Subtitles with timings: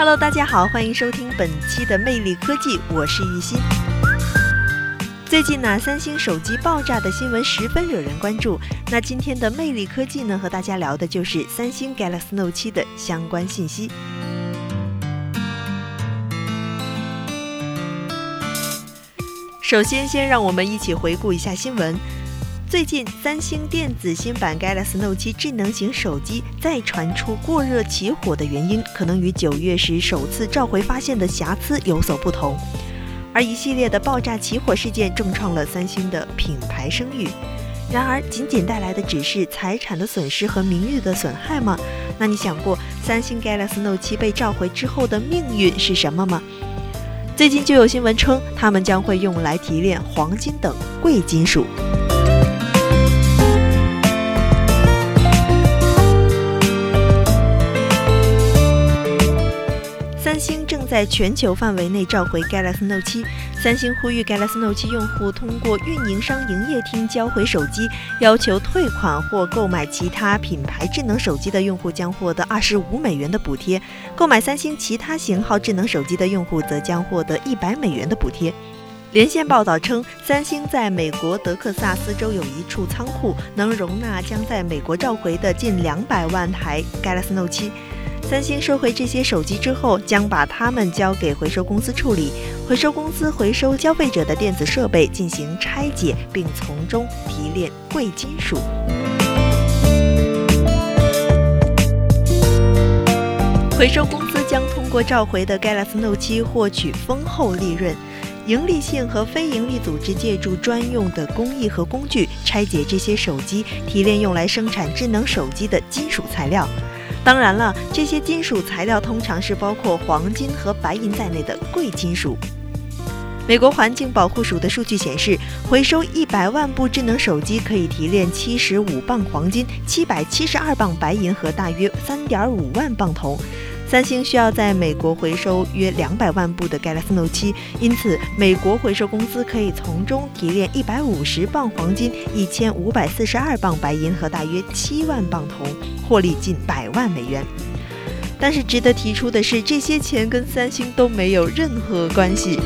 [0.00, 3.60] Hello，大家好，欢迎收听本期的魅力科技，我是玉鑫。
[5.26, 8.58] 最近呢，三星手机爆炸的新闻十分惹人关注。
[8.90, 13.90] 那今天的魅力科技呢，和大家聊的就是三星 Galaxy Note 7的相关信息。
[19.60, 21.94] 首先，先让我们一起回顾一下新闻。
[22.70, 32.56] 最近，三星电子新版 Galaxy Note 7智能型手机再传出过热起火的原因，可能与九月时首次召回发现的瑕疵有所不同。
[33.34, 37.28] 而一系列的爆炸起火事件重创了三星的品牌声誉。
[37.92, 41.76] 然而，仅仅带来的只是财产的损失和名誉的损害吗？
[42.20, 46.40] 那你想过三星 Galaxy Note 7被召回之后的命运是什么吗？
[47.34, 51.66] 最近就有新闻称，它们将会用来提炼黄金等贵金属。
[60.90, 63.24] 在全球范围内召回 Galaxy Note 7。
[63.62, 67.88] 三星呼吁 Galaxy Note 7用户通过运营商营业厅交回手机，
[68.20, 73.78] 要求退款或购买其他品牌智能手机的用户将获得二十五美元的补贴；
[74.16, 78.52] 购买三星其他型号智能手机的用户则将获得一百美元的补贴。
[79.12, 87.70] 连线报道称，三星在美国德克萨斯州有一处仓库，能容纳将在美国召回的近两百万台 Galaxy Note 7。
[88.30, 92.30] 三星收回这些手机之后，将把它们交给回收公司处理。
[92.64, 98.56] 回收公司回收消费者的电子设备进行拆解，并从中提炼贵金属。
[103.76, 107.92] 回收公司将通过召回的 Galaxy Note 7获取丰厚利润。
[108.46, 116.68] 盈利性和非盈利组织借助专用的工艺和工具拆解这些手机，提炼用来生产智能手机的金属材料。
[117.22, 122.36] 当然了，这些金属材料通常是包括黄金和白银在内的贵金属。
[123.46, 125.36] 美国环境保护署的数据显示，
[125.68, 133.36] 回收一百万部智能手机可以提炼七十五磅黄金、七百七十二磅白银和大约三点五万磅铜。
[133.90, 145.66] 三星需要在美国回收约两百万部的 Galaxy Note 7，因此美国回收公司可以从中提炼一百五十磅黄金、一千五百四十二磅白银和大约七万磅铜，
[146.08, 147.44] 获利近百万美元。
[148.38, 152.60] 但是值得提出的是，这些钱跟三星都没有任何关系。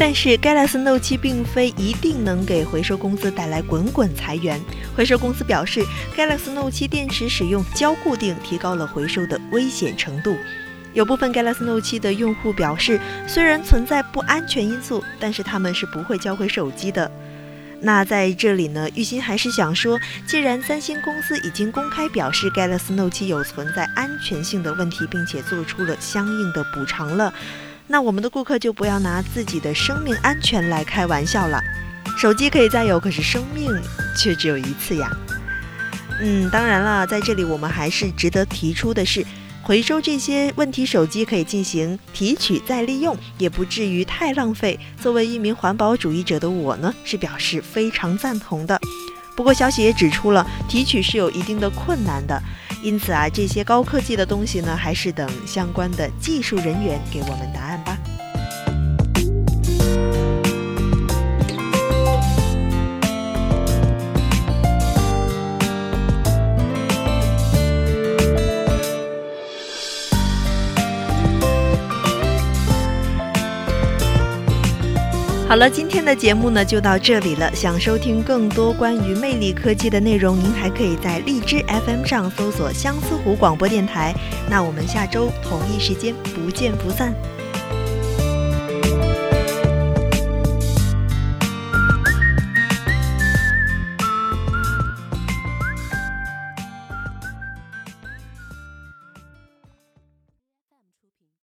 [0.00, 4.60] 但是 Galaxy Note 7并非一定能给回收公司带来滚滚财源。
[4.96, 5.84] 回收公司表示
[6.16, 10.36] ，Galaxy Note 7电池使用胶固定，提高了回收的危险程度。
[10.94, 17.10] 有部分 Galaxy Note 7的用户表示，虽然存在不安全因素，但是他们是不会交回手机的。
[17.80, 27.34] 那在这里呢，玉鑫还是想说，既然三星公司已经公开表示 Galaxy Note 7有存在安全性的问题，并且做出了相应的补偿了。
[27.88, 31.60] 那我们的顾客就不要拿自己的生命安全来开玩笑了。
[32.18, 33.70] 手机可以再有，可是生命
[34.16, 35.10] 却只有一次呀。
[36.20, 39.24] 嗯，当然了，在这里我们还是值得提出的是，
[39.62, 44.78] 回收这些问题手机可以进行提取再利用，也不至于太浪费。
[45.00, 48.78] 作为一名环保主义者的我呢，是表示非常赞同的。
[49.36, 52.42] 不过消息也指出了，提取是有一定的困难的。
[52.82, 57.77] 因此啊，这些高科技的东西呢，还是等相关的技术人员给我们答案
[75.48, 77.50] 好了，今天的节目呢就到这里了。
[77.54, 84.14] 想收听更多关于魅力科技的内容，您还可以在荔枝 FM 上搜索相思湖广播电台。
[84.50, 87.14] 那我们下周同一时间不见不散。